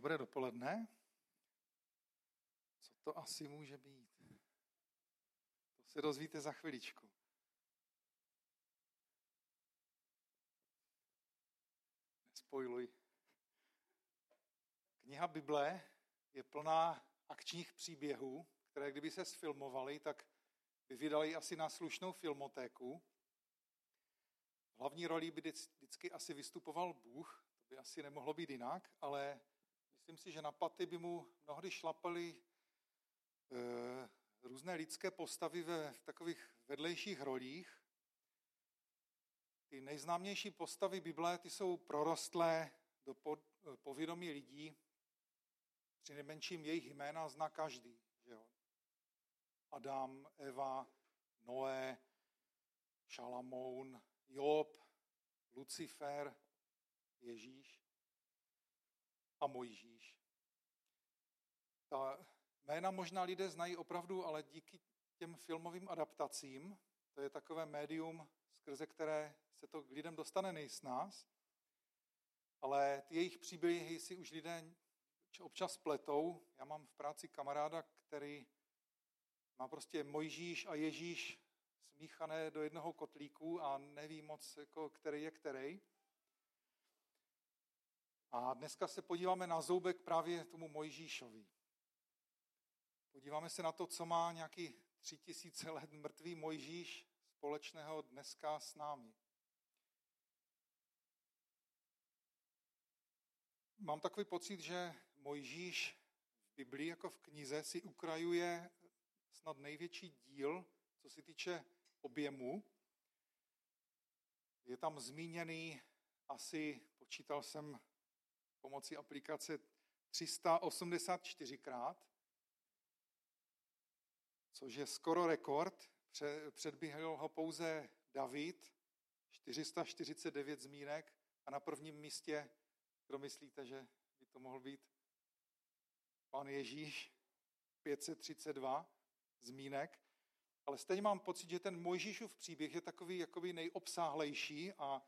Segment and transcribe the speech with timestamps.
[0.00, 0.88] Dobré dopoledne.
[2.80, 4.08] Co to asi může být?
[5.76, 7.10] To se dozvíte za chviličku.
[12.30, 12.88] Nespojluj.
[15.02, 15.82] Kniha Bible
[16.32, 20.26] je plná akčních příběhů, které kdyby se sfilmovaly, tak
[20.88, 23.02] by vydali asi na slušnou filmotéku.
[24.76, 29.40] V hlavní roli by vždycky asi vystupoval Bůh, to by asi nemohlo být jinak, ale
[30.10, 32.42] myslím si, že na paty by mu mnohdy šlapaly
[33.52, 34.08] e,
[34.42, 37.82] různé lidské postavy ve v takových vedlejších rolích.
[39.68, 42.70] Ty nejznámější postavy Bible, ty jsou prorostlé
[43.04, 43.14] do
[43.76, 44.76] povědomí lidí.
[46.02, 48.00] Při nejmenším jejich jména zná každý.
[48.24, 48.46] Že jo?
[49.70, 50.86] Adam, Eva,
[51.42, 51.98] Noé,
[53.06, 54.84] Šalamoun, Job,
[55.52, 56.34] Lucifer,
[57.20, 57.89] Ježíš
[59.40, 60.16] a Mojžíš.
[61.88, 62.26] Ta
[62.64, 64.80] jména možná lidé znají opravdu, ale díky
[65.16, 66.78] těm filmovým adaptacím,
[67.12, 71.26] to je takové médium, skrze které se to k lidem dostane nejsnáz,
[72.62, 74.74] ale ty jejich příběhy si už lidé
[75.40, 76.46] občas pletou.
[76.58, 78.46] Já mám v práci kamaráda, který
[79.58, 81.40] má prostě Mojžíš a Ježíš
[81.94, 85.80] smíchané do jednoho kotlíku a neví moc, jako, který je který.
[88.32, 91.46] A dneska se podíváme na zoubek právě tomu Mojžíšovi.
[93.12, 98.74] Podíváme se na to, co má nějaký tři tisíce let mrtvý Mojžíš společného dneska s
[98.74, 99.14] námi.
[103.78, 105.98] Mám takový pocit, že Mojžíš
[106.52, 108.70] v Biblii jako v knize si ukrajuje
[109.32, 110.64] snad největší díl,
[110.98, 111.64] co se týče
[112.00, 112.64] objemu.
[114.64, 115.80] Je tam zmíněný
[116.28, 117.80] asi, počítal jsem
[118.60, 119.58] pomocí aplikace
[120.12, 121.96] 384krát,
[124.52, 125.90] což je skoro rekord.
[126.50, 128.72] Předběhl ho pouze David,
[129.42, 131.14] 449 zmínek
[131.46, 132.50] a na prvním místě,
[133.06, 133.86] kdo myslíte, že
[134.20, 134.80] by to mohl být?
[136.30, 137.12] Pan Ježíš,
[137.82, 138.86] 532
[139.40, 140.00] zmínek.
[140.66, 145.02] Ale stejně mám pocit, že ten Mojžíšův příběh je takový jakoby nejobsáhlejší a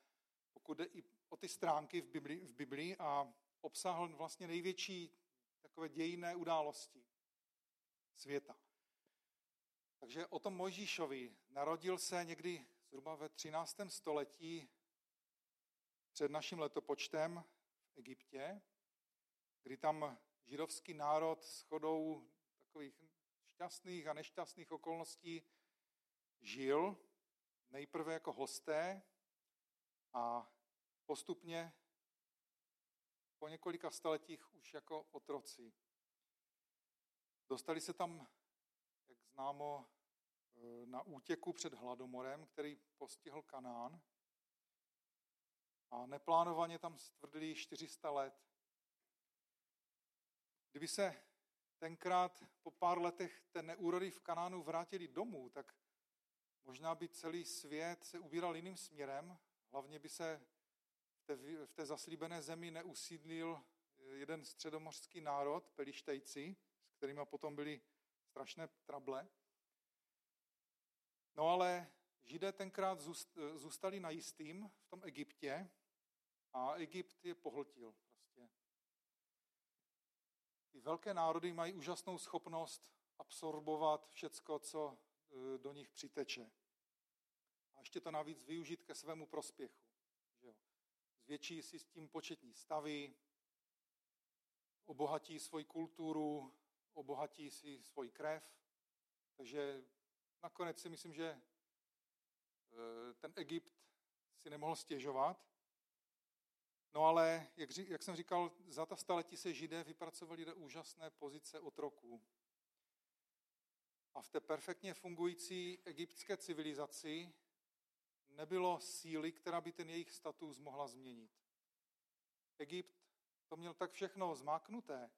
[0.53, 5.19] pokud jde i o ty stránky v Biblii, v Biblii a obsáhl vlastně největší
[5.62, 7.05] takové dějinné události
[8.15, 8.56] světa.
[9.99, 13.81] Takže o tom Mojžíšovi narodil se někdy zhruba ve 13.
[13.89, 14.71] století
[16.12, 17.45] před naším letopočtem
[17.95, 18.62] v Egyptě,
[19.62, 23.03] kdy tam židovský národ s chodou takových
[23.47, 25.43] šťastných a nešťastných okolností
[26.41, 26.97] žil,
[27.71, 29.03] nejprve jako hosté
[30.12, 30.53] a
[31.06, 31.72] postupně
[33.42, 35.72] po několika staletích už jako otroci.
[37.48, 38.28] Dostali se tam,
[39.08, 39.88] jak známo,
[40.56, 44.00] eh, na útěku před hladomorem, který postihl Kanán.
[45.91, 48.47] A neplánovaně tam stvrdili 400 let.
[50.70, 51.22] Kdyby se
[51.78, 55.76] tenkrát po pár letech té neúrody v Kanánu vrátili domů, tak
[56.64, 59.38] možná by celý svět se ubíral jiným směrem.
[59.72, 60.47] Hlavně by se
[61.37, 63.62] té, v té zaslíbené zemi neusídlil
[64.12, 66.56] jeden středomořský národ, Pelištejci,
[66.88, 67.81] s kterými potom byly
[68.22, 69.28] strašné trable.
[71.34, 71.92] No ale
[72.25, 73.00] Židé tenkrát
[73.54, 75.71] zůstali na jistým v tom Egyptě
[76.53, 77.94] a Egypt je pohltil.
[78.09, 78.48] Prostě.
[80.71, 86.50] Ty velké národy mají úžasnou schopnost absorbovat všecko, co e, do nich přiteče.
[87.75, 89.91] A ještě to navíc využít ke svému prospěchu.
[91.25, 93.15] Zvětší si s tím početní stavy,
[94.84, 96.55] obohatí svoji kulturu,
[96.93, 98.43] obohatí si svoji krev.
[99.37, 99.84] Takže
[100.42, 101.41] nakonec si myslím, že e,
[103.15, 103.72] ten Egypt
[104.36, 105.53] si nemohl stěžovat.
[106.95, 111.60] No ale, jak, jak jsem říkal, za ta staletí se židé vypracovali do úžasné pozice
[111.60, 112.22] otroků.
[114.15, 117.33] A v té perfektně fungující egyptské civilizaci
[118.33, 121.31] nebylo síly, která by ten jejich status mohla změnit.
[122.59, 123.03] Egypt
[123.49, 125.11] to měl tak všechno zmáknuté,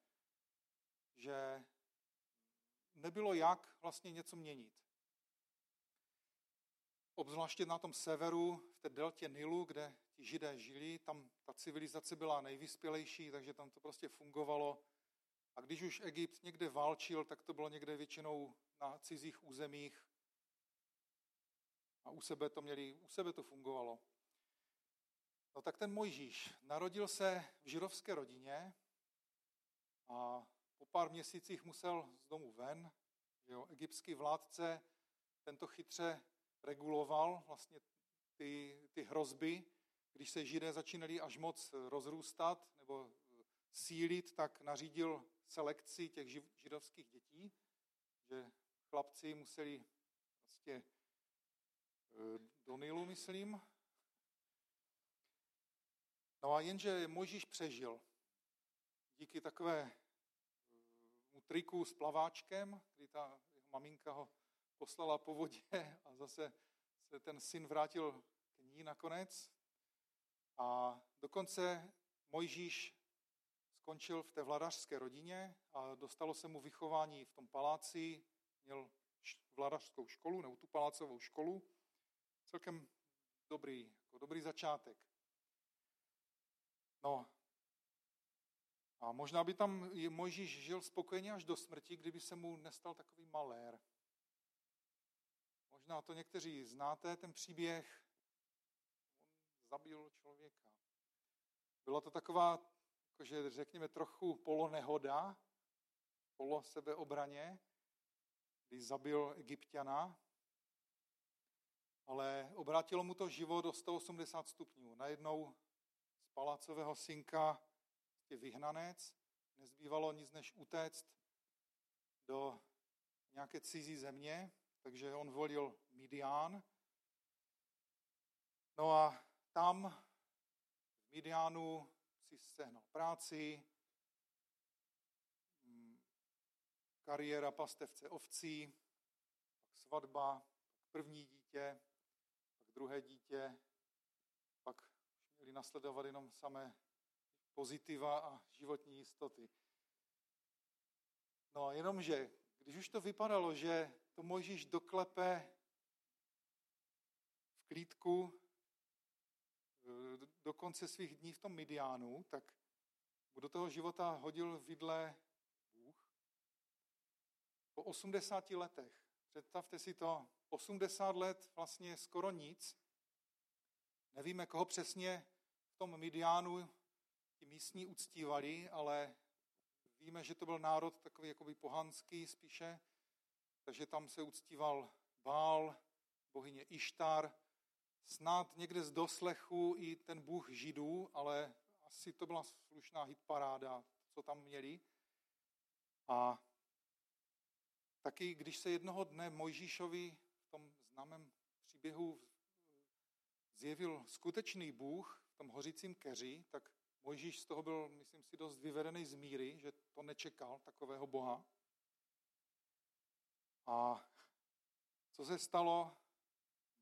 [1.16, 1.64] že
[2.94, 4.72] nebylo jak vlastně něco měnit.
[7.14, 12.16] Obzvláště na tom severu, v té deltě Nilu, kde ti židé žili, tam ta civilizace
[12.16, 14.82] byla nejvyspělejší, takže tam to prostě fungovalo.
[15.56, 20.04] A když už Egypt někde válčil, tak to bylo někde většinou na cizích územích.
[22.04, 23.98] A u sebe to měli, u sebe to fungovalo.
[25.54, 28.74] No tak ten Mojžíš narodil se v židovské rodině
[30.08, 30.46] a
[30.78, 32.90] po pár měsících musel z domu ven.
[33.46, 34.80] Jo, egyptský vládce
[35.42, 36.22] tento chytře
[36.62, 37.80] reguloval vlastně
[38.34, 39.64] ty, ty hrozby.
[40.12, 43.12] Když se židé začínali až moc rozrůstat nebo
[43.72, 46.28] sílit, tak nařídil selekci těch
[46.58, 47.52] židovských dětí,
[48.28, 48.50] že
[48.88, 49.84] chlapci museli
[50.44, 50.82] vlastně
[52.66, 53.60] do Nilu, myslím.
[56.42, 58.00] No a jenže Mojžíš přežil.
[59.16, 59.92] Díky takové
[61.32, 64.28] mu triku s plaváčkem, kdy ta jeho maminka ho
[64.78, 65.60] poslala po vodě
[66.04, 66.52] a zase
[67.04, 68.22] se ten syn vrátil
[68.56, 69.50] k ní nakonec.
[70.58, 71.92] A dokonce
[72.32, 72.98] Mojžíš
[73.74, 78.24] skončil v té vladařské rodině a dostalo se mu vychování v tom paláci,
[78.64, 78.90] měl
[79.56, 81.62] vladařskou školu, nebo tu palácovou školu.
[82.54, 82.88] Celkem
[83.48, 84.98] dobrý, jako dobrý začátek.
[87.04, 87.30] No,
[89.00, 93.26] a možná by tam Mojžíš žil spokojeně až do smrti, kdyby se mu nestal takový
[93.26, 93.80] malér.
[95.70, 98.04] Možná to někteří znáte, ten příběh.
[99.52, 100.66] On zabil člověka.
[101.84, 102.72] Byla to taková,
[103.06, 105.36] jakože řekněme, trochu polonehoda,
[106.36, 107.58] polo sebeobraně,
[108.68, 110.23] kdy zabil egyptiana,
[112.06, 114.94] ale obrátilo mu to život o 180 stupňů.
[114.94, 115.54] Najednou
[116.22, 117.62] z palácového synka
[118.28, 119.14] je vyhnanec,
[119.56, 121.06] nezbývalo nic než utéct
[122.26, 122.60] do
[123.34, 124.52] nějaké cizí země,
[124.82, 126.62] takže on volil Midian.
[128.78, 130.04] No a tam
[130.98, 133.64] v Midianu si sehnal práci,
[135.64, 135.98] mm,
[137.02, 138.74] kariéra pastevce ovcí,
[139.62, 141.80] pak svatba, pak první dítě,
[142.74, 143.58] druhé dítě,
[144.62, 144.82] pak
[145.24, 146.74] už měli nasledovat jenom samé
[147.54, 149.48] pozitiva a životní jistoty.
[151.54, 155.50] No jenomže, když už to vypadalo, že to Mojžíš doklepe
[157.54, 158.40] v klídku
[159.84, 162.54] eh, do konce svých dní v tom Midiánu, tak
[163.34, 165.16] mu do toho života hodil vidle
[165.74, 165.96] Bůh.
[167.74, 168.92] Po 80 letech,
[169.30, 172.76] představte si to, 80 let vlastně skoro nic.
[174.14, 175.26] Nevíme, koho přesně
[175.66, 176.68] v tom Midiánu
[177.36, 179.14] ti místní uctívali, ale
[180.00, 182.80] víme, že to byl národ takový jakoby pohanský spíše,
[183.64, 184.90] takže tam se uctíval
[185.24, 185.76] Bál,
[186.32, 187.32] bohyně Ištar,
[188.06, 194.22] snad někde z doslechu i ten bůh židů, ale asi to byla slušná hitparáda, co
[194.22, 194.80] tam měli.
[196.08, 196.42] A
[198.02, 200.16] taky, když se jednoho dne Mojžíšovi
[200.54, 201.32] tom známém
[201.64, 202.20] příběhu
[203.56, 206.70] zjevil skutečný Bůh v tom hořícím keři, tak
[207.02, 211.44] Mojžíš z toho byl, myslím si, dost vyvedený z míry, že to nečekal, takového Boha.
[213.66, 214.08] A
[215.10, 215.96] co se stalo?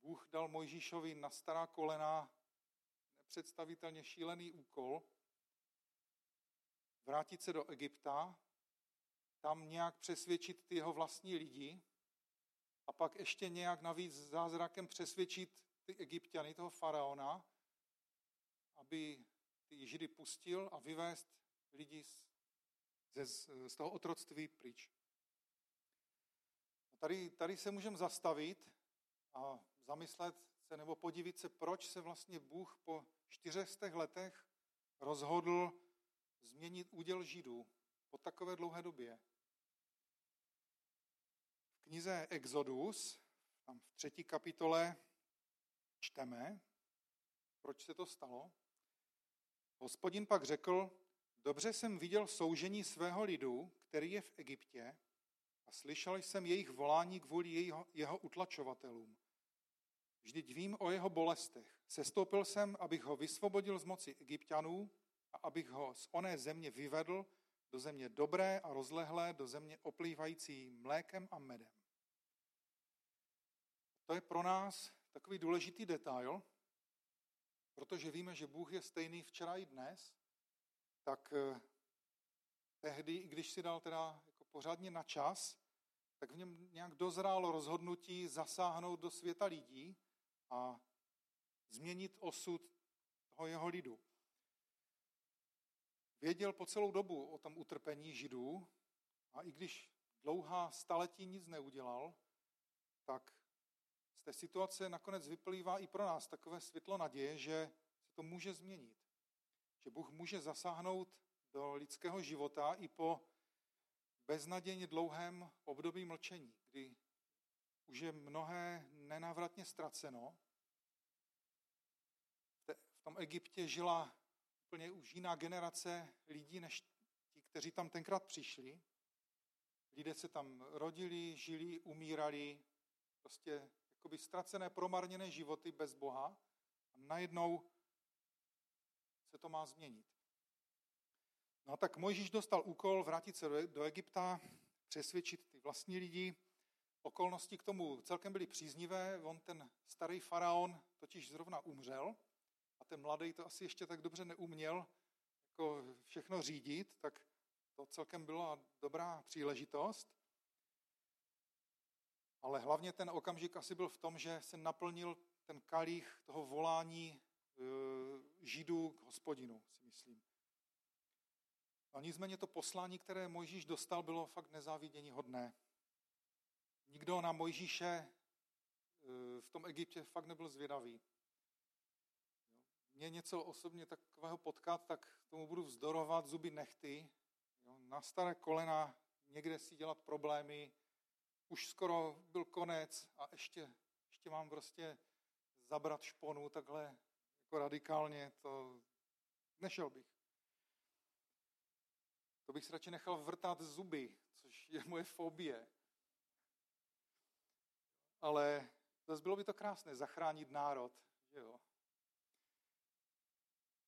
[0.03, 2.31] Bůh dal Mojžíšovi na stará kolena
[3.17, 5.03] nepředstavitelně šílený úkol
[7.07, 8.39] vrátit se do Egypta,
[9.41, 11.83] tam nějak přesvědčit ty jeho vlastní lidi
[12.87, 17.45] a pak ještě nějak navíc zázrakem přesvědčit ty egyptiany, toho faraona,
[18.77, 19.25] aby
[19.67, 21.29] ty Židy pustil a vyvést
[21.73, 22.23] lidi z,
[23.25, 24.91] z, z toho otroctví pryč.
[26.93, 28.73] A tady, tady se můžeme zastavit
[29.35, 34.47] a zamyslet se nebo podívit se, proč se vlastně Bůh po čtyřech letech
[35.01, 35.73] rozhodl
[36.43, 37.67] změnit úděl Židů
[38.11, 39.19] po takové dlouhé době.
[41.83, 43.21] Knize Exodus,
[43.65, 44.97] tam v třetí kapitole,
[46.01, 46.61] čteme,
[47.63, 48.53] proč se to stalo.
[49.79, 50.91] Hospodin pak řekl,
[51.45, 54.97] dobře jsem viděl soužení svého lidu, který je v Egyptě,
[55.67, 59.17] a slyšel jsem jejich volání kvůli jeho, jeho utlačovatelům.
[60.23, 61.77] Vždyť vím o jeho bolestech.
[61.89, 64.91] Sestoupil jsem, abych ho vysvobodil z moci egyptianů
[65.33, 67.27] a abych ho z oné země vyvedl
[67.73, 71.69] do země dobré a rozlehlé, do země oplývající mlékem a medem.
[74.05, 76.43] To je pro nás takový důležitý detail,
[77.75, 80.15] protože víme, že Bůh je stejný včera i dnes,
[81.05, 81.61] tak eh,
[82.81, 85.59] tehdy, i když si dal teda jako pořádně na čas,
[86.19, 89.97] tak v něm nějak dozrálo rozhodnutí zasáhnout do světa lidí
[90.51, 90.81] a
[91.71, 92.73] změnit osud
[93.37, 93.99] toho jeho lidu.
[96.23, 98.69] Věděl po celou dobu o tom utrpení židů
[99.33, 99.91] a i když
[100.23, 102.15] dlouhá staletí nic neudělal,
[103.05, 103.35] tak
[104.15, 108.55] z té situace nakonec vyplývá i pro nás takové světlo naděje, že se to může
[108.55, 108.97] změnit.
[109.85, 111.17] Že Bůh může zasáhnout
[111.53, 113.21] do lidského života i po
[114.27, 116.97] beznadějně dlouhém období mlčení, kdy
[117.87, 120.37] už je mnohé nenávratně ztraceno.
[122.67, 124.22] V tom Egyptě žila
[124.73, 126.81] úplně už jiná generace lidí, než
[127.31, 128.81] ti, kteří tam tenkrát přišli.
[129.97, 132.59] Lidé se tam rodili, žili, umírali,
[133.21, 136.37] prostě jakoby ztracené, promarněné životy bez Boha.
[136.95, 137.71] A najednou
[139.27, 140.07] se to má změnit.
[141.67, 144.41] No a tak Mojžíš dostal úkol vrátit se do Egypta,
[144.89, 146.35] přesvědčit ty vlastní lidi.
[147.03, 149.21] Okolnosti k tomu celkem byly příznivé.
[149.23, 152.17] On ten starý faraon totiž zrovna umřel
[152.83, 154.87] a ten mladý to asi ještě tak dobře neuměl
[155.51, 157.23] jako všechno řídit, tak
[157.75, 160.09] to celkem byla dobrá příležitost.
[162.41, 167.11] Ale hlavně ten okamžik asi byl v tom, že se naplnil ten kalích toho volání
[167.11, 167.63] e,
[168.41, 170.23] židů k hospodinu, si myslím.
[171.93, 175.55] A nicméně to poslání, které Mojžíš dostal, bylo fakt nezávidění hodné.
[176.89, 178.07] Nikdo na Mojžíše e,
[179.41, 181.01] v tom Egyptě fakt nebyl zvědavý.
[182.95, 187.11] Mě něco osobně takového potkat, tak tomu budu vzdorovat zuby nechty.
[187.79, 188.97] Na staré kolena
[189.29, 190.73] někde si dělat problémy.
[191.49, 193.71] Už skoro byl konec a ještě,
[194.07, 194.99] ještě mám prostě
[195.69, 196.97] zabrat šponu takhle
[197.39, 198.81] jako radikálně, to
[199.61, 200.13] nešel bych.
[202.47, 205.69] To bych si radši nechal vrtat zuby, což je moje fobie.
[208.21, 208.71] Ale
[209.07, 210.93] zase bylo by to krásné, zachránit národ,
[211.27, 211.61] že jo.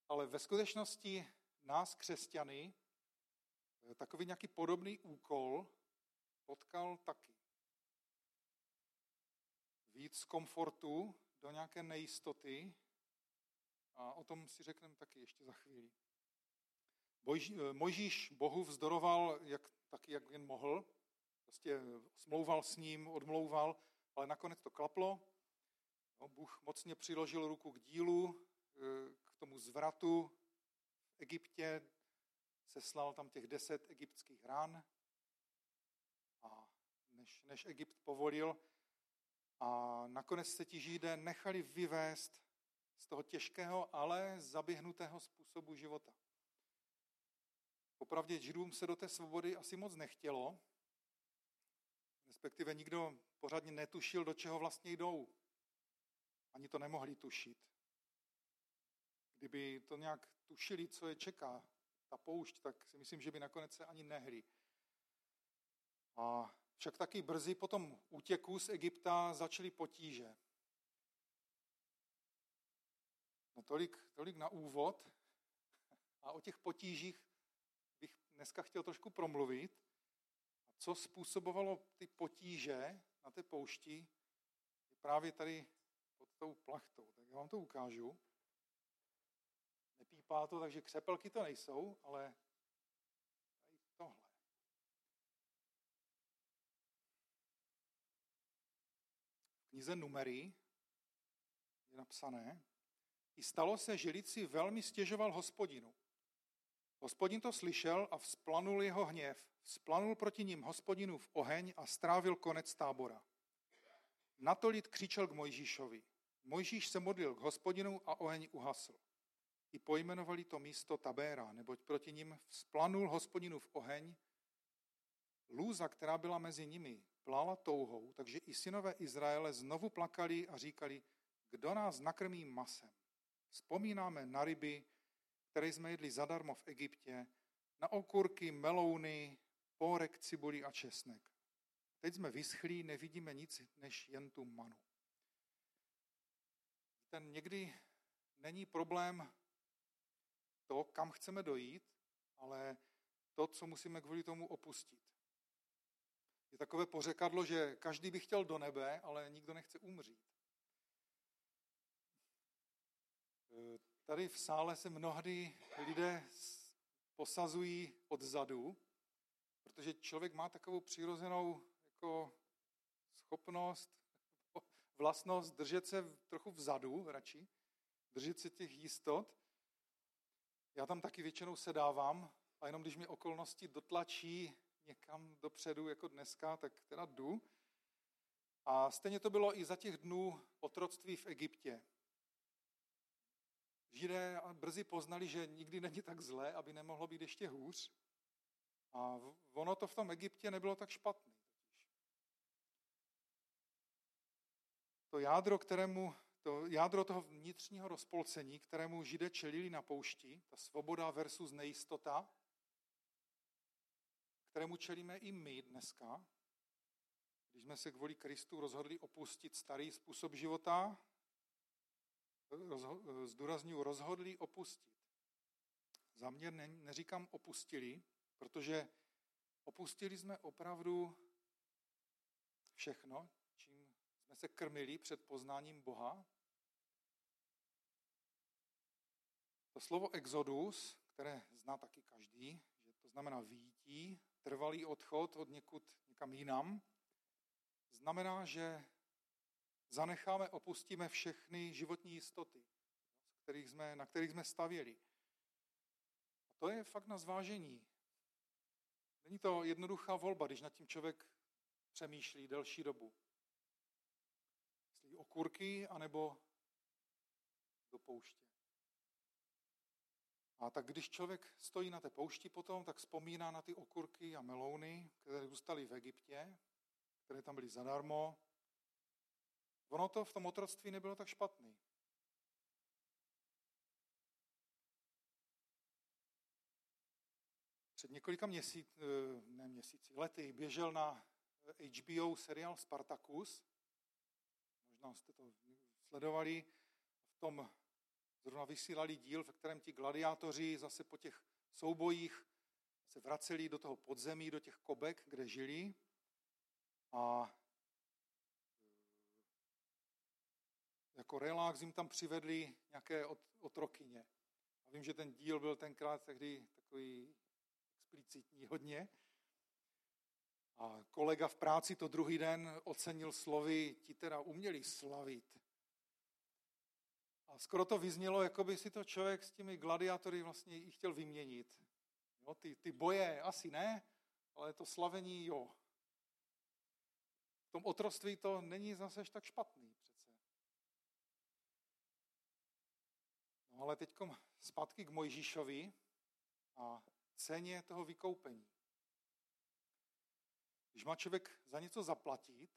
[0.08, 1.26] Ale ve skutečnosti
[1.64, 2.74] nás, křesťany,
[3.96, 5.66] takový nějaký podobný úkol
[6.44, 7.34] potkal taky.
[9.94, 12.74] Víc komfortu do nějaké nejistoty
[13.94, 15.90] a o tom si řekneme taky ještě za chvíli.
[17.72, 20.84] Mojžíš Bohu vzdoroval jak, taky, jak jen mohl.
[21.42, 21.80] Prostě
[22.16, 23.76] smlouval s ním, odmlouval,
[24.16, 25.20] ale nakonec to klaplo.
[26.20, 28.46] No, Bůh mocně přiložil ruku k dílu,
[28.76, 30.30] eh, k tomu zvratu
[31.16, 31.82] v Egyptě.
[32.66, 34.84] Seslal tam těch deset egyptských rán.
[36.42, 36.68] A
[37.12, 38.56] než, než Egypt povolil,
[39.60, 42.42] a nakonec se ti Židé nechali vyvést
[42.98, 46.12] z toho těžkého, ale zaběhnutého způsobu života.
[47.96, 50.58] Popravdě Židům se do té svobody asi moc nechtělo,
[52.26, 55.28] respektive nikdo pořádně netušil, do čeho vlastně jdou.
[56.54, 57.73] Ani to nemohli tušit.
[59.38, 61.64] Kdyby to nějak tušili, co je čeká,
[62.08, 64.44] ta poušť, tak si myslím, že by nakonec se ani nehli.
[66.16, 70.36] A však taky brzy po tom útěku z Egypta začaly potíže.
[73.56, 75.10] No tolik, tolik na úvod.
[76.22, 77.22] A o těch potížích
[78.00, 79.80] bych dneska chtěl trošku promluvit.
[80.70, 84.06] A co způsobovalo ty potíže na té poušti,
[84.88, 85.66] je právě tady
[86.18, 87.12] pod tou plachtou.
[87.16, 88.18] Tak já vám to ukážu.
[89.98, 92.34] Nepípá to, takže křepelky to nejsou, ale
[93.70, 94.16] tady tohle.
[99.56, 100.52] V knize Numery
[101.90, 102.62] je napsané,
[103.36, 105.94] i stalo se, že lid si velmi stěžoval hospodinu.
[106.98, 109.46] Hospodin to slyšel a vzplanul jeho hněv.
[109.64, 113.22] Vzplanul proti ním hospodinu v oheň a strávil konec tábora.
[114.38, 116.02] Na to lid křičel k Mojžíšovi.
[116.44, 119.00] Mojžíš se modlil k hospodinu a oheň uhasl.
[119.74, 124.14] I pojmenovali to místo Tabéra, neboť proti ním vzplanul hospodinu v oheň.
[125.48, 131.02] Lůza, která byla mezi nimi, plála touhou, takže i synové Izraele znovu plakali a říkali,
[131.50, 132.90] kdo nás nakrmí masem.
[133.50, 134.86] Vzpomínáme na ryby,
[135.50, 137.26] které jsme jedli zadarmo v Egyptě,
[137.80, 139.38] na okurky, melouny,
[139.78, 141.22] pórek, cibuli a česnek.
[142.00, 144.76] Teď jsme vyschlí, nevidíme nic než jen tu manu.
[147.08, 147.74] Ten někdy
[148.38, 149.32] není problém
[150.74, 151.82] to, kam chceme dojít,
[152.38, 152.76] ale
[153.34, 155.00] to, co musíme kvůli tomu opustit.
[156.52, 160.18] Je takové pořekadlo, že každý by chtěl do nebe, ale nikdo nechce umřít.
[164.06, 166.24] Tady v sále se mnohdy lidé
[167.16, 168.76] posazují odzadu,
[169.62, 171.62] protože člověk má takovou přirozenou
[171.94, 172.38] jako
[173.26, 173.90] schopnost,
[174.98, 177.48] vlastnost držet se trochu vzadu radši,
[178.14, 179.43] držet se těch jistot.
[180.74, 186.56] Já tam taky většinou sedávám a jenom když mě okolnosti dotlačí někam dopředu, jako dneska,
[186.56, 187.42] tak teda jdu.
[188.66, 191.82] A stejně to bylo i za těch dnů otroctví v Egyptě
[193.94, 197.92] Židé brzy poznali, že nikdy není tak zlé, aby nemohlo být ještě hůř.
[198.92, 199.20] A
[199.52, 201.32] ono to v tom Egyptě nebylo tak špatné.
[205.08, 206.14] To jádro, kterému,
[206.44, 212.28] to jádro toho vnitřního rozpolcení, kterému židé čelili na poušti, ta svoboda versus nejistota,
[214.50, 216.24] kterému čelíme i my dneska,
[217.50, 221.00] když jsme se kvůli Kristu rozhodli opustit starý způsob života,
[222.50, 224.94] rozho- zdůraznuju, rozhodli opustit.
[226.14, 228.02] Za mě ne, neříkám opustili,
[228.38, 228.88] protože
[229.64, 231.18] opustili jsme opravdu
[232.74, 233.86] všechno, čím
[234.20, 236.33] jsme se krmili před poznáním Boha.
[239.74, 245.82] To slovo exodus, které zná taky každý, že to znamená výjití, trvalý odchod od někud
[246.08, 246.82] někam jinam,
[247.90, 248.84] znamená, že
[249.88, 252.64] zanecháme, opustíme všechny životní jistoty,
[253.42, 254.98] kterých jsme, na kterých jsme stavěli.
[256.48, 257.86] A to je fakt na zvážení.
[259.24, 261.26] Není to jednoduchá volba, když nad tím člověk
[261.90, 263.12] přemýšlí delší dobu.
[265.02, 266.36] Jestli okurky, anebo
[267.90, 268.53] do pouště.
[270.58, 274.42] A tak když člověk stojí na té poušti potom, tak vzpomíná na ty okurky a
[274.42, 276.56] melouny, které zůstaly v Egyptě,
[277.24, 278.38] které tam byly zadarmo.
[279.88, 281.76] Ono to v tom otroctví nebylo tak špatný.
[287.94, 291.26] Před několika měsíc, eh, ne měsíci, lety běžel na
[291.78, 293.64] HBO seriál Spartacus.
[294.90, 295.52] Možná jste to
[296.08, 296.64] sledovali.
[297.28, 297.70] V tom
[298.44, 302.46] zrovna vysílali díl, ve kterém ti gladiátoři zase po těch soubojích
[303.08, 305.94] se vraceli do toho podzemí, do těch kobek, kde žili.
[307.12, 307.54] A
[311.14, 313.26] e, jako relax jim tam přivedli nějaké
[313.60, 314.24] otrokyně.
[314.86, 317.34] A vím, že ten díl byl tenkrát tehdy takový
[317.96, 319.08] explicitní hodně.
[320.78, 325.63] A kolega v práci to druhý den ocenil slovy, ti teda uměli slavit.
[327.54, 331.14] A skoro to vyznělo, jako by si to člověk s těmi gladiátory vlastně i chtěl
[331.14, 331.66] vyměnit.
[332.46, 334.02] Jo, ty, ty boje asi ne,
[334.54, 335.74] ale to slavení jo.
[337.64, 340.24] V tom otroství to není zase až tak špatný přece.
[343.70, 344.10] No ale teď
[344.62, 345.92] zpátky k Mojžíšovi
[346.76, 347.02] a
[347.36, 348.66] ceně toho vykoupení.
[350.92, 352.70] Když má člověk za něco zaplatit,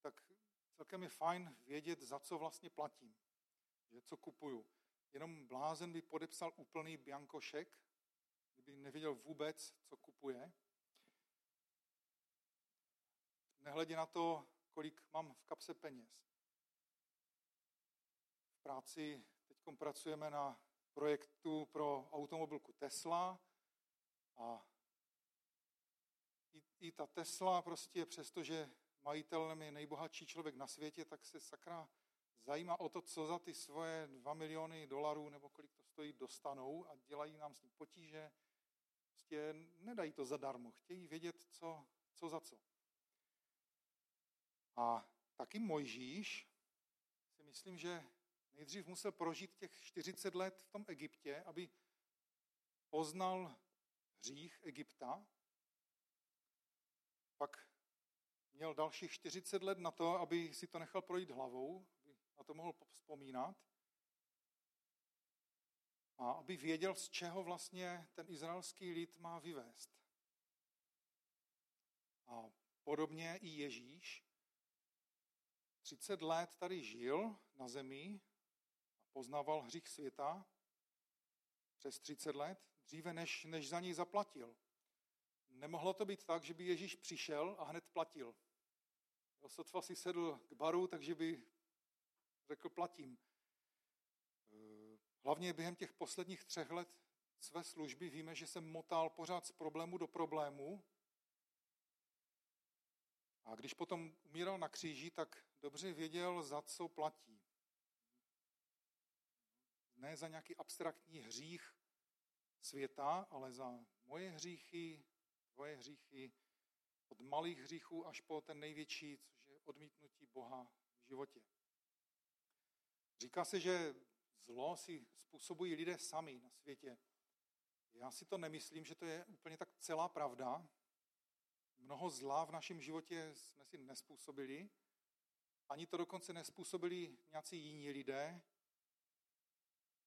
[0.00, 0.22] tak
[0.72, 3.23] celkem je fajn vědět, za co vlastně platím
[3.94, 4.66] že co kupuju.
[5.12, 7.68] Jenom blázen by podepsal úplný biankošek,
[8.54, 10.52] kdyby nevěděl vůbec, co kupuje.
[13.60, 16.10] Nehledě na to, kolik mám v kapse peněz.
[18.52, 20.60] V práci teď pracujeme na
[20.94, 23.40] projektu pro automobilku Tesla
[24.36, 24.66] a
[26.52, 28.70] i, i ta Tesla prostě, přestože
[29.02, 31.88] majitelem je nejbohatší člověk na světě, tak se sakra
[32.44, 36.86] zajímá o to, co za ty svoje 2 miliony dolarů nebo kolik to stojí, dostanou
[36.88, 38.32] a dělají nám s tím potíže.
[39.08, 42.58] Prostě nedají to zadarmo, chtějí vědět, co, co za co.
[44.76, 46.48] A taky Mojžíš
[47.36, 48.04] si myslím, že
[48.52, 51.70] nejdřív musel prožít těch 40 let v tom Egyptě, aby
[52.90, 53.56] poznal
[54.18, 55.26] hřích Egypta,
[57.36, 57.68] pak
[58.52, 61.86] měl dalších 40 let na to, aby si to nechal projít hlavou,
[62.38, 63.56] na to mohl vzpomínat.
[66.18, 69.90] A aby věděl, z čeho vlastně ten izraelský lid má vyvést.
[72.26, 72.50] A
[72.84, 74.24] podobně i Ježíš
[75.84, 78.20] 30 let tady žil na zemi
[79.02, 80.46] a poznával hřích světa
[81.76, 84.56] přes 30 let, dříve než, než za něj zaplatil.
[85.50, 88.34] Nemohlo to být tak, že by Ježíš přišel a hned platil.
[89.46, 91.46] Sotva si sedl k baru, takže by
[92.48, 93.18] řekl platím.
[94.52, 96.88] Eh, hlavně během těch posledních třech let
[97.40, 100.84] své služby víme, že jsem motal pořád z problému do problému.
[103.44, 107.42] A když potom umíral na kříži, tak dobře věděl, za co platí.
[109.96, 111.74] Ne za nějaký abstraktní hřích
[112.60, 115.04] světa, ale za moje hříchy,
[115.52, 116.32] tvoje hříchy,
[117.08, 120.64] od malých hříchů až po ten největší, což je odmítnutí Boha
[121.04, 121.40] v životě.
[123.24, 123.94] Říká se, že
[124.46, 126.98] zlo si způsobují lidé sami na světě.
[127.94, 130.68] Já si to nemyslím, že to je úplně tak celá pravda.
[131.78, 134.70] Mnoho zla v našem životě jsme si nespůsobili.
[135.68, 138.42] Ani to dokonce nespůsobili nějací jiní lidé.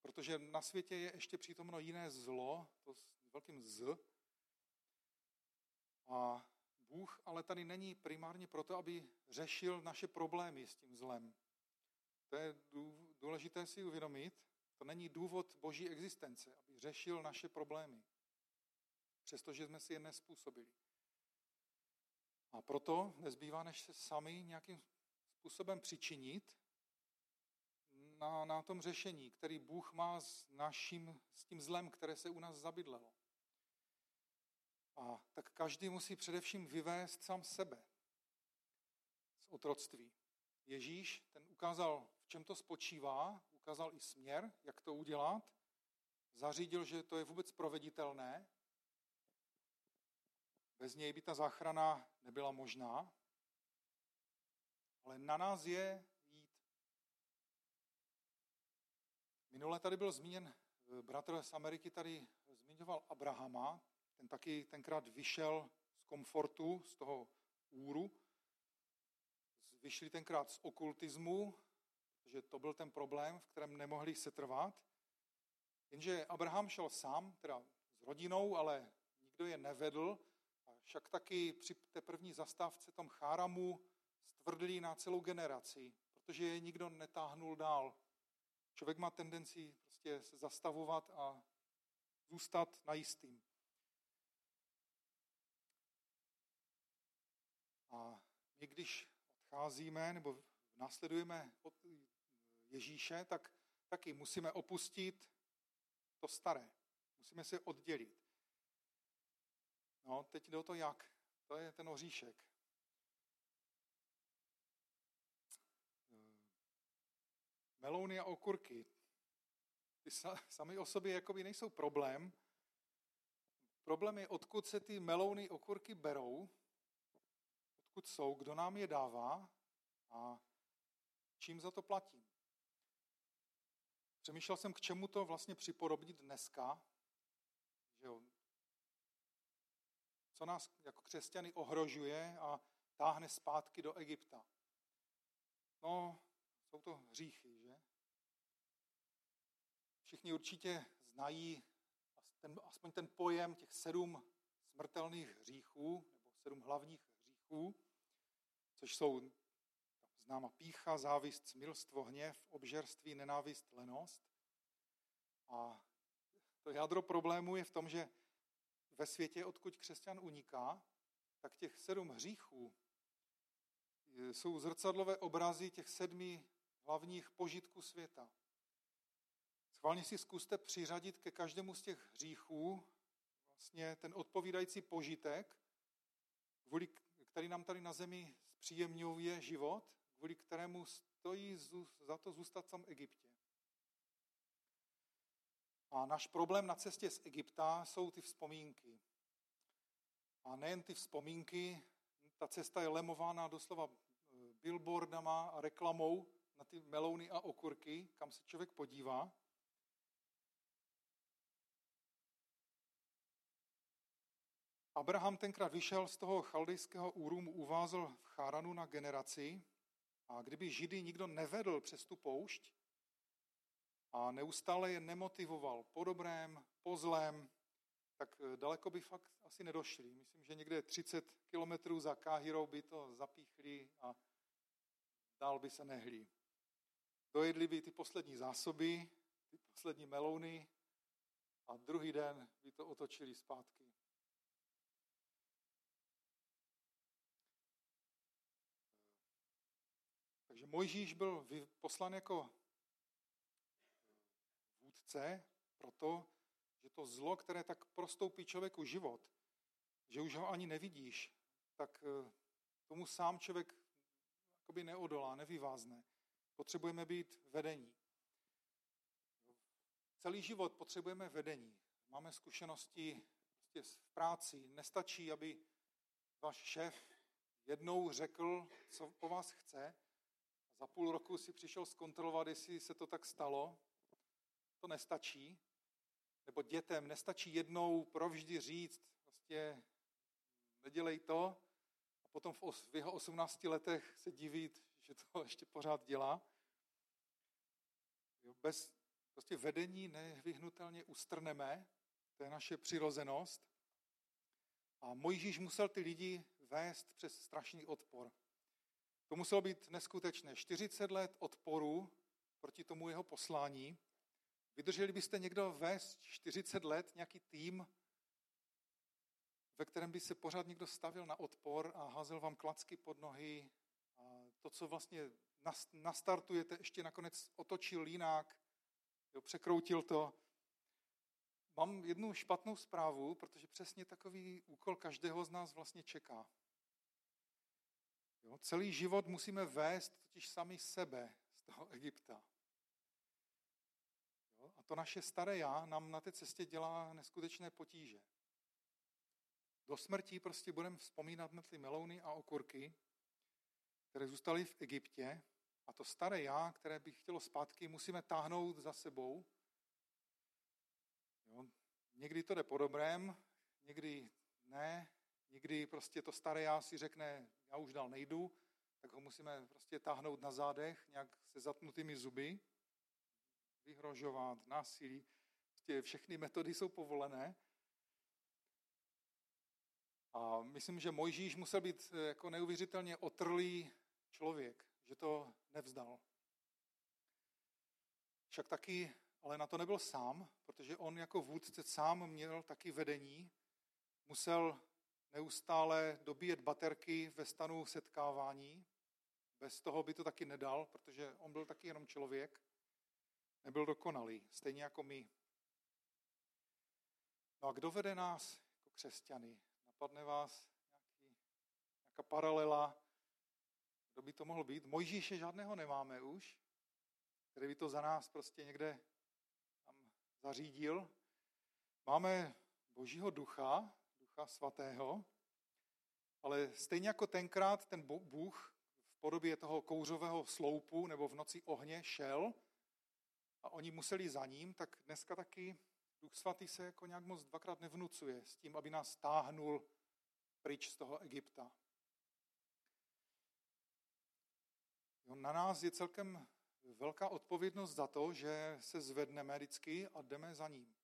[0.02, 3.98] protože na světě je ještě přítomno jiné zlo, to s velkým Z.
[6.08, 6.46] A
[6.88, 11.34] Bůh ale tady není primárně proto, aby řešil naše problémy s tím zlem.
[12.28, 12.56] To je
[13.20, 14.34] důležité si uvědomit.
[14.78, 18.04] To není důvod boží existence, aby řešil naše problémy.
[19.24, 20.68] Přestože jsme si je nespůsobili.
[22.52, 24.82] A proto nezbývá, než se sami nějakým
[25.30, 26.58] způsobem přičinit
[27.94, 32.40] na, na tom řešení, který Bůh má s, naším, s tím zlem, které se u
[32.40, 33.14] nás zabydlelo.
[34.96, 37.84] A tak každý musí především vyvést sám sebe
[39.42, 40.12] z otroctví.
[40.66, 45.52] Ježíš ten ukázal, čem to spočívá, ukázal i směr, jak to udělat,
[46.34, 48.48] zařídil, že to je vůbec proveditelné.
[50.80, 53.14] Bez něj by ta záchrana nebyla možná,
[55.06, 56.68] ale na nás je jít.
[59.52, 60.54] Minule tady byl zmíněn,
[60.88, 63.82] eh, bratr z Ameriky tady zmiňoval Abrahama,
[64.16, 67.28] ten taky tenkrát vyšel z komfortu, z toho
[67.70, 68.12] úru,
[69.82, 71.60] vyšli tenkrát z okultismu,
[72.28, 74.74] protože to byl ten problém, v kterém nemohli se trvat.
[75.92, 77.64] Jenže Abraham šel sám, teda
[77.94, 80.20] s rodinou, ale nikdo je nevedl,
[80.66, 83.80] a však taky při té první zastávce tom Cháramu
[84.30, 87.96] stvrdlí na celou generaci, protože je nikdo netáhnul dál.
[88.76, 91.44] Člověk má tendenci prostě se zastavovat a
[92.30, 93.44] zůstat na jistým.
[97.92, 98.20] A
[98.60, 100.44] my, když odcházíme nebo
[100.78, 101.52] následujeme
[102.70, 103.52] Ježíše, tak
[103.88, 105.30] taky musíme opustit
[106.20, 106.70] to staré.
[107.20, 108.28] Musíme se oddělit.
[110.06, 111.14] No, teď jde o to jak.
[111.46, 112.36] To je ten oříšek.
[117.80, 118.86] Melouny a okurky.
[120.02, 120.12] Ty
[120.50, 122.34] sami o sobě jakoby nejsou problém.
[123.84, 126.50] Problém je, odkud se ty melouny, okurky berou
[127.98, 129.50] odkud jsou, kdo nám je dává
[130.10, 130.40] a
[131.38, 132.27] čím za to platím.
[134.28, 136.82] Přemýšlel jsem, k čemu to vlastně připodobnit dneska,
[138.00, 138.22] že jo,
[140.34, 142.60] co nás jako křesťany ohrožuje a
[142.96, 144.46] táhne zpátky do Egypta.
[145.84, 146.22] No,
[146.70, 147.76] jsou to hříchy, že?
[150.04, 151.64] Všichni určitě znají
[152.40, 154.24] ten, aspoň ten pojem těch sedm
[154.74, 157.76] smrtelných hříchů, nebo sedm hlavních hříchů
[158.80, 159.32] což jsou
[160.28, 164.24] známa pícha, závist, smilstvo, hněv, obžerství, nenávist, lenost.
[165.48, 165.84] A
[166.62, 168.10] to jádro problému je v tom, že
[168.98, 170.82] ve světě, odkud křesťan uniká,
[171.40, 172.74] tak těch sedm hříchů
[174.32, 176.46] jsou zrcadlové obrazy těch sedmi
[176.86, 178.30] hlavních požitků světa.
[179.74, 182.84] Schválně si zkuste přiřadit ke každému z těch hříchů
[183.56, 185.58] vlastně ten odpovídající požitek,
[186.64, 186.88] kvůli
[187.26, 191.58] který nám tady na zemi zpříjemňuje život, kvůli kterému stojí
[192.00, 193.30] za to zůstat v tom Egyptě.
[195.92, 199.00] A náš problém na cestě z Egypta jsou ty vzpomínky.
[200.44, 201.84] A nejen ty vzpomínky,
[202.38, 206.28] ta cesta je lemována doslova eh, billboardama a reklamou
[206.60, 209.32] na ty melouny a okurky, kam se člověk podívá.
[214.96, 219.64] Abraham tenkrát vyšel z toho chaldejského úrumu, uvázl v Cháranu na generaci
[220.30, 222.72] a kdyby Židy nikdo nevedl přes tu poušť
[224.14, 227.50] a neustále je nemotivoval po dobrém, po zlém,
[228.18, 230.14] tak eh, daleko by fakt asi nedošli.
[230.14, 234.16] Myslím, že někde 30 kilometrů za Káhirou by to zapíchli a
[235.40, 236.28] dál by se nehli.
[237.34, 239.10] Dojedli by ty poslední zásoby,
[239.50, 240.68] ty poslední melouny
[241.68, 243.92] a druhý den by to otočili zpátky.
[250.48, 251.48] Takže Mojžíš byl
[251.80, 252.50] poslan jako
[254.82, 255.44] vůdce
[255.78, 256.30] proto,
[256.84, 259.22] že to zlo, které tak prostoupí člověku život,
[260.10, 261.34] že už ho ani nevidíš,
[261.76, 262.32] tak eh,
[262.88, 263.76] tomu sám člověk
[264.56, 266.04] jakoby neodolá, nevyvázne.
[266.56, 267.94] Potřebujeme být vedení.
[270.18, 271.78] Celý život potřebujeme vedení.
[272.10, 273.28] Máme zkušenosti
[273.60, 274.68] prostě v práci.
[274.68, 275.66] Nestačí, aby
[276.42, 277.08] váš šéf
[277.66, 279.94] jednou řekl, co po vás chce,
[280.80, 283.78] za půl roku si přišel zkontrolovat, jestli se to tak stalo.
[284.80, 285.60] To nestačí.
[286.46, 289.84] Nebo dětem nestačí jednou provždy říct, prostě
[290.84, 291.58] nedělej to,
[292.24, 296.42] a potom v, os, v jeho 18 letech se divit, že to ještě pořád dělá.
[298.44, 298.98] Jo, bez,
[299.38, 301.88] Prostě vedení nevyhnutelně ustrneme,
[302.36, 303.70] to je naše přirozenost.
[305.02, 308.32] A Mojžíš musel ty lidi vést přes strašný odpor.
[309.28, 310.56] To muselo být neskutečné.
[310.56, 312.14] 40 let odporu
[312.60, 313.98] proti tomu jeho poslání.
[314.78, 317.88] Vydrželi byste někdo vést 40 let nějaký tým,
[319.78, 323.70] ve kterém by se pořád někdo stavil na odpor a házel vám klacky pod nohy.
[324.18, 325.32] A to, co vlastně
[325.94, 328.58] nastartujete, ještě nakonec otočil línak,
[329.34, 330.34] jo, překroutil to.
[331.78, 336.46] Mám jednu špatnou zprávu, protože přesně takový úkol každého z nás vlastně čeká.
[338.48, 342.44] Jo, celý život musíme vést totiž sami sebe z toho Egypta.
[344.60, 348.20] Jo, a to naše staré já nám na té cestě dělá neskutečné potíže.
[349.88, 352.96] Do smrti prostě budeme vzpomínat na ty melouny a okurky,
[354.10, 355.42] které zůstaly v Egyptě.
[355.88, 359.46] A to staré já, které bych chtělo zpátky, musíme táhnout za sebou.
[361.48, 361.66] Jo,
[362.16, 363.38] někdy to jde po dobrém,
[363.84, 364.30] někdy
[364.66, 365.08] ne,
[365.52, 368.52] někdy prostě to staré já si řekne, já už dál nejdu,
[369.00, 372.60] tak ho musíme prostě táhnout na zádech, nějak se zatnutými zuby,
[373.86, 375.26] vyhrožovat, násilí.
[375.68, 377.56] Prostě všechny metody jsou povolené.
[380.34, 383.92] A myslím, že Mojžíš musel být eh, jako neuvěřitelně otrlý
[384.32, 386.20] člověk, že to nevzdal.
[388.50, 393.52] Však taky, ale na to nebyl sám, protože on jako vůdce sám měl taky vedení,
[394.28, 394.82] musel
[395.34, 398.86] neustále dobíjet baterky ve stanu setkávání.
[399.60, 402.62] Bez toho by to taky nedal, protože on byl taky jenom člověk.
[403.64, 405.30] Nebyl dokonalý, stejně jako my.
[407.62, 409.60] No a kdo vede nás jako křesťany?
[409.90, 411.36] Napadne vás nějaký,
[412.04, 412.98] nějaká paralela?
[414.14, 414.86] Kdo by to mohl být?
[414.86, 416.58] Mojžíše žádného nemáme už,
[417.52, 419.00] který by to za nás prostě někde
[419.86, 419.96] tam
[420.42, 421.10] zařídil.
[422.06, 422.56] Máme
[422.96, 423.97] Božího ducha,
[424.38, 425.26] Ducha Svatého,
[426.44, 428.74] ale stejně jako tenkrát ten Bůh
[429.10, 432.54] v podobě toho kouřového sloupu nebo v noci ohně šel
[433.64, 435.78] a oni museli za ním, tak dneska taky
[436.22, 439.88] Duch Svatý se jako nějak moc dvakrát nevnucuje s tím, aby nás táhnul
[440.62, 441.72] pryč z toho Egypta.
[445.26, 446.48] Jo, na nás je celkem
[446.84, 450.96] velká odpovědnost za to, že se zvedneme vždycky a jdeme za ním.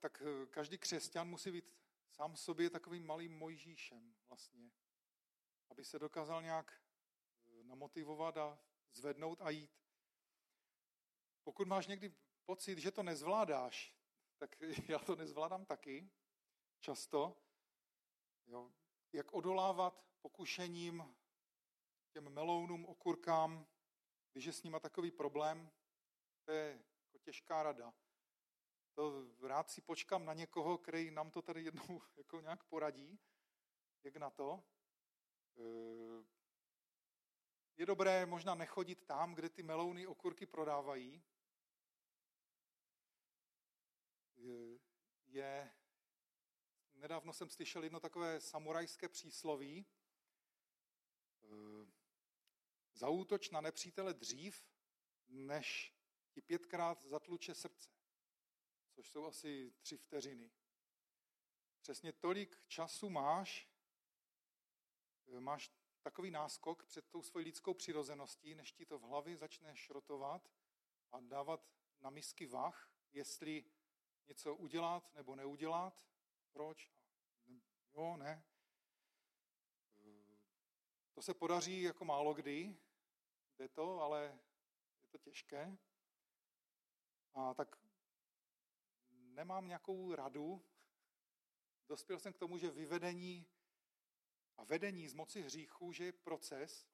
[0.00, 1.72] Tak eh, každý křesťan musí být
[2.10, 4.70] sám sobě takovým malým Mojžíšem vlastně,
[5.70, 6.82] aby se dokázal nějak
[7.46, 8.58] eh, namotivovat a
[8.92, 9.80] zvednout a jít.
[11.42, 13.96] Pokud máš někdy pocit, že to nezvládáš,
[14.38, 14.56] tak
[14.88, 16.10] já to nezvládám taky,
[16.80, 17.36] často.
[18.46, 18.72] Jo.
[19.12, 21.16] Jak odolávat pokušením
[22.10, 23.66] těm melounům, okurkám,
[24.32, 25.70] když je s nima takový problém,
[26.44, 27.94] to je jako těžká rada.
[28.94, 33.20] To rád si počkám na někoho, který nám to tady jednou jako nějak poradí,
[34.04, 34.64] jak na to.
[35.58, 36.24] Eh,
[37.76, 41.22] je dobré možná nechodit tam, kde ty melouny okurky prodávají.
[45.26, 45.70] Je,
[46.94, 49.86] nedávno jsem slyšel jedno takové samurajské přísloví.
[51.44, 52.00] Eh,
[52.94, 54.64] Zaútoč na nepřítele dřív,
[55.28, 55.94] než
[56.30, 57.99] ti pětkrát zatluče srdce
[59.00, 60.50] což jsou asi tři vteřiny.
[61.80, 63.68] Přesně tolik času máš,
[65.26, 65.70] eh, máš
[66.02, 70.50] takový náskok před tou svojí lidskou přirozeností, než ti to v hlavě začne šrotovat
[71.12, 71.68] a dávat
[72.00, 73.64] na misky vach, jestli
[74.28, 76.04] něco udělat nebo neudělat,
[76.52, 76.92] proč,
[77.92, 78.44] jo, ne.
[80.00, 80.38] Eh,
[81.12, 82.76] to se podaří jako málo kdy,
[83.58, 84.38] jde to, ale
[85.02, 85.78] je to těžké.
[87.34, 87.89] A tak
[89.40, 90.64] nemám nějakou radu.
[91.88, 93.46] Dospěl jsem k tomu, že vyvedení
[94.56, 96.86] a vedení z moci hříchu, že je proces.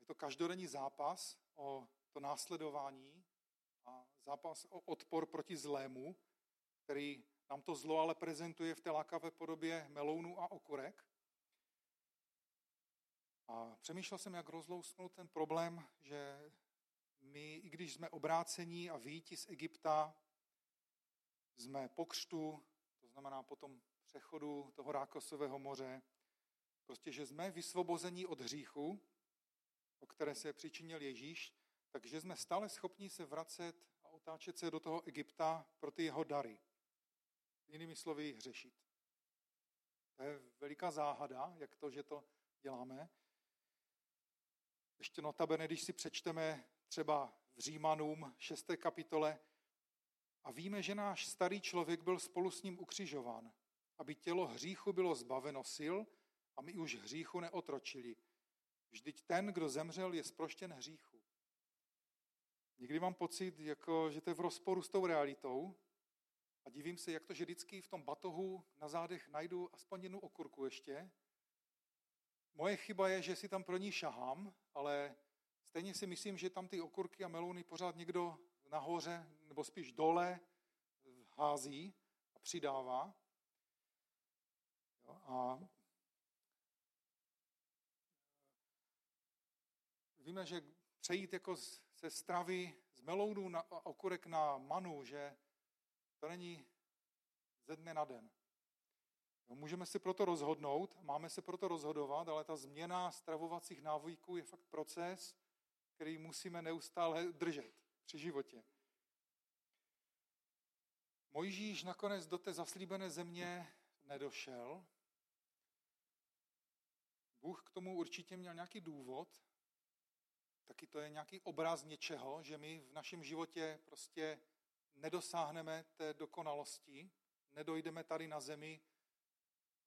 [0.00, 3.24] Je to každodenní zápas o to následování
[3.84, 6.16] a zápas o odpor proti zlému,
[6.84, 11.04] který nám to zlo ale prezentuje v té lákavé podobě melounu a okurek.
[13.48, 16.52] A přemýšlel jsem, jak rozlousknout ten problém, že
[17.20, 20.25] my, i když jsme obrácení a výjiti z Egypta,
[21.56, 22.66] jsme po křtu,
[23.00, 26.02] to znamená po tom přechodu toho Rákosového moře,
[26.84, 29.00] prostě, že jsme vysvobození od hříchu,
[29.98, 31.54] o které se přičinil Ježíš,
[31.90, 36.24] takže jsme stále schopni se vracet a otáčet se do toho Egypta pro ty jeho
[36.24, 36.58] dary.
[37.66, 38.74] Jinými slovy, hřešit.
[40.16, 42.24] To je veliká záhada, jak to, že to
[42.60, 43.10] děláme.
[44.98, 48.66] ještě notabene, když si přečteme třeba v Římanům 6.
[48.76, 49.38] kapitole,
[50.46, 53.52] a víme, že náš starý člověk byl spolu s ním ukřižován,
[53.98, 55.96] aby tělo hříchu bylo zbaveno sil
[56.56, 58.16] a my už hříchu neotročili.
[58.90, 61.20] Vždyť ten, kdo zemřel, je sproštěn hříchu.
[62.78, 65.74] Někdy mám pocit, jako, že to je v rozporu s tou realitou
[66.64, 70.20] a divím se, jak to, že vždycky v tom batohu na zádech najdu aspoň jednu
[70.20, 71.10] okurku ještě.
[72.54, 75.16] Moje chyba je, že si tam pro ní šahám, ale
[75.64, 78.38] stejně si myslím, že tam ty okurky a melouny pořád někdo
[78.70, 80.40] nahoře, nebo spíš dole
[81.36, 81.94] hází
[82.34, 83.14] a přidává.
[85.06, 85.58] A
[90.18, 90.62] víme, že
[91.00, 91.56] přejít jako
[91.98, 95.36] ze stravy z melounu na okurek na manu, že
[96.18, 96.66] to není
[97.66, 98.30] ze dne na den.
[99.48, 104.64] Můžeme si proto rozhodnout, máme se proto rozhodovat, ale ta změna stravovacích návyků je fakt
[104.70, 105.36] proces,
[105.94, 108.64] který musíme neustále držet při životě.
[111.30, 113.72] Mojžíš nakonec do té zaslíbené země
[114.04, 114.86] nedošel.
[117.40, 119.42] Bůh k tomu určitě měl nějaký důvod,
[120.66, 124.40] taky to je nějaký obraz něčeho, že my v našem životě prostě
[124.94, 127.10] nedosáhneme té dokonalosti,
[127.52, 128.80] nedojdeme tady na zemi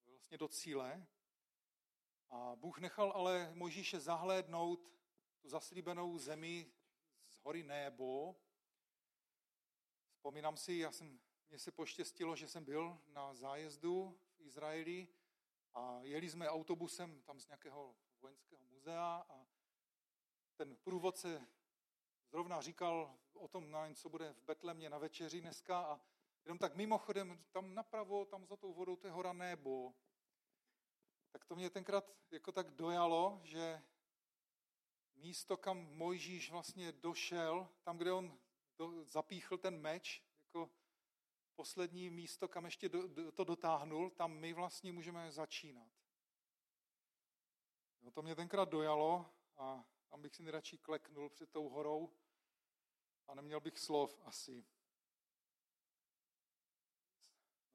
[0.05, 1.07] vlastně do cíle.
[2.29, 4.93] A Bůh nechal ale Mojžíše zahlédnout
[5.39, 6.71] tu zaslíbenou zemi
[7.43, 8.35] hory Nebo.
[10.11, 15.07] Vzpomínám si, já jsem, mně se poštěstilo, že jsem byl na zájezdu v Izraeli
[15.73, 19.47] a jeli jsme autobusem tam z nějakého vojenského muzea a
[20.55, 21.47] ten průvodce
[22.31, 25.99] zrovna říkal o tom, co bude v Betlemě na večeři dneska a
[26.45, 29.93] jenom tak mimochodem, tam napravo, tam za tou vodou, to je hora Nebo.
[31.31, 33.81] Tak to mě tenkrát jako tak dojalo, že
[35.19, 38.39] místo, kam Mojžíš vlastně došel, tam, kde on
[38.77, 40.69] do, zapíchl ten meč, jako
[41.55, 45.91] poslední místo, kam ještě do, do, to dotáhnul, tam my vlastně můžeme začínat.
[48.01, 52.13] No, to mě tenkrát dojalo a tam bych si nejradši kleknul před tou horou
[53.27, 54.65] a neměl bych slov asi.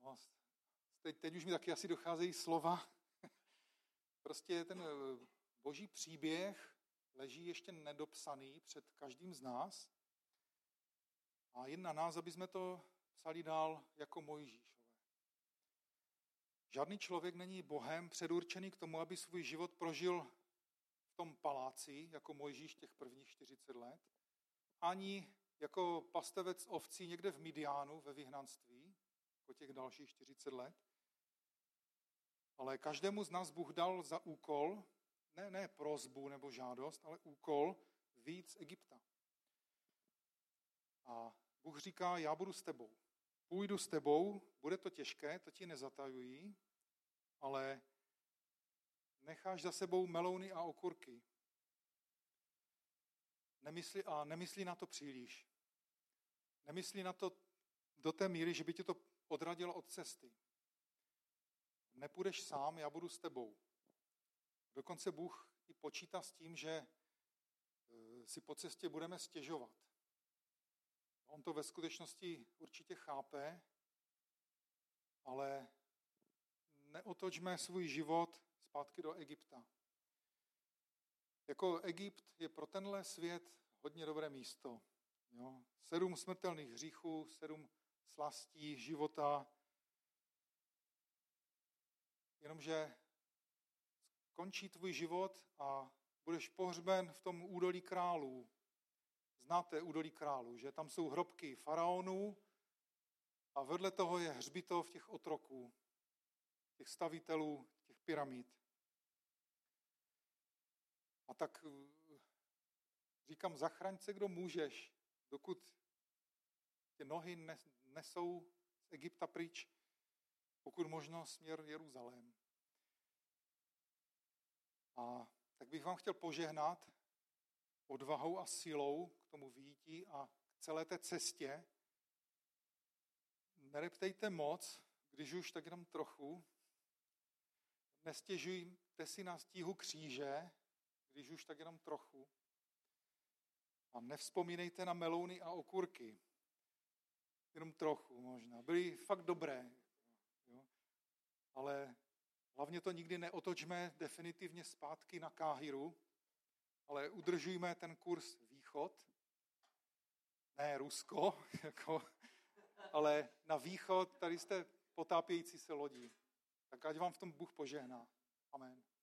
[0.00, 0.18] No,
[1.02, 2.88] teď, teď už mi taky asi docházejí slova.
[4.22, 5.26] prostě ten eh,
[5.62, 6.73] boží příběh
[7.14, 9.90] leží ještě nedopsaný před každým z nás
[11.54, 12.80] a jen na nás, aby jsme to
[13.14, 14.74] psali dál jako Mojžíšové.
[16.70, 20.30] Žádný člověk není Bohem předurčený k tomu, aby svůj život prožil
[21.04, 24.00] v tom paláci, jako Mojžíš těch prvních 40 let,
[24.80, 28.94] ani jako pastevec ovcí někde v Midiánu ve vyhnanství,
[29.46, 30.74] po těch dalších 40 let.
[32.58, 34.84] Ale každému z nás Bůh dal za úkol,
[35.36, 37.76] ne, ne prozbu nebo žádost, ale úkol
[38.16, 39.00] víc z Egypta.
[41.04, 42.90] A Bůh říká, já budu s tebou.
[43.48, 46.56] Půjdu s tebou, bude to těžké, to ti nezatajují,
[47.40, 47.82] ale
[49.20, 51.22] necháš za sebou melouny a okurky.
[53.62, 55.48] Nemyslí, a nemyslí na to příliš.
[56.66, 57.36] Nemyslí na to
[57.98, 58.96] do té míry, že by tě to
[59.28, 60.32] odradilo od cesty.
[61.94, 63.56] Nepůjdeš sám, já budu s tebou.
[64.74, 66.86] Dokonce Bůh i počítá s tím, že e,
[68.26, 69.70] si po cestě budeme stěžovat.
[71.26, 73.62] On to ve skutečnosti určitě chápe,
[75.24, 75.68] ale
[76.78, 79.64] neotočme svůj život zpátky do Egypta.
[81.48, 84.82] Jako Egypt je pro tenhle svět hodně dobré místo.
[85.30, 85.64] Jo?
[85.82, 87.70] Sedm smrtelných hříchů, sedm
[88.14, 89.46] slastí života.
[92.40, 92.96] Jenomže
[94.34, 95.90] končí tvůj život a
[96.24, 98.48] budeš pohřben v tom údolí králů.
[99.40, 102.36] Znáte údolí králů, že tam jsou hrobky faraonů
[103.54, 105.72] a vedle toho je hřbitov těch otroků,
[106.76, 108.54] těch stavitelů těch pyramid.
[111.28, 112.18] A tak eh,
[113.28, 114.92] říkám, zachraň se, kdo můžeš,
[115.30, 115.74] dokud
[116.94, 117.36] tě nohy
[117.84, 119.68] nesou z Egypta pryč,
[120.62, 122.34] pokud možno směr Jeruzalém.
[124.96, 126.92] A tak bych vám chtěl požehnat
[127.86, 131.64] odvahou a silou k tomu výjití a k celé té cestě.
[133.56, 134.80] Nereptejte moc,
[135.10, 136.44] když už tak jenom trochu.
[138.04, 140.50] Nestěžujte si na stíhu kříže,
[141.12, 142.28] když už tak jenom trochu.
[143.92, 146.18] A nevzpomínejte na melouny a okurky.
[147.54, 148.62] Jenom trochu možná.
[148.62, 149.70] Byly fakt dobré.
[150.48, 150.64] Jo?
[151.54, 151.96] Ale
[152.56, 155.96] hlavně to nikdy neotočme definitivně zpátky na Káhiru,
[156.88, 159.08] ale udržujme ten kurz východ,
[160.58, 162.02] ne Rusko, jako,
[162.92, 166.12] ale na východ, tady jste potápějící se lodí.
[166.68, 168.08] Tak ať vám v tom Bůh požehná.
[168.52, 168.93] Amen.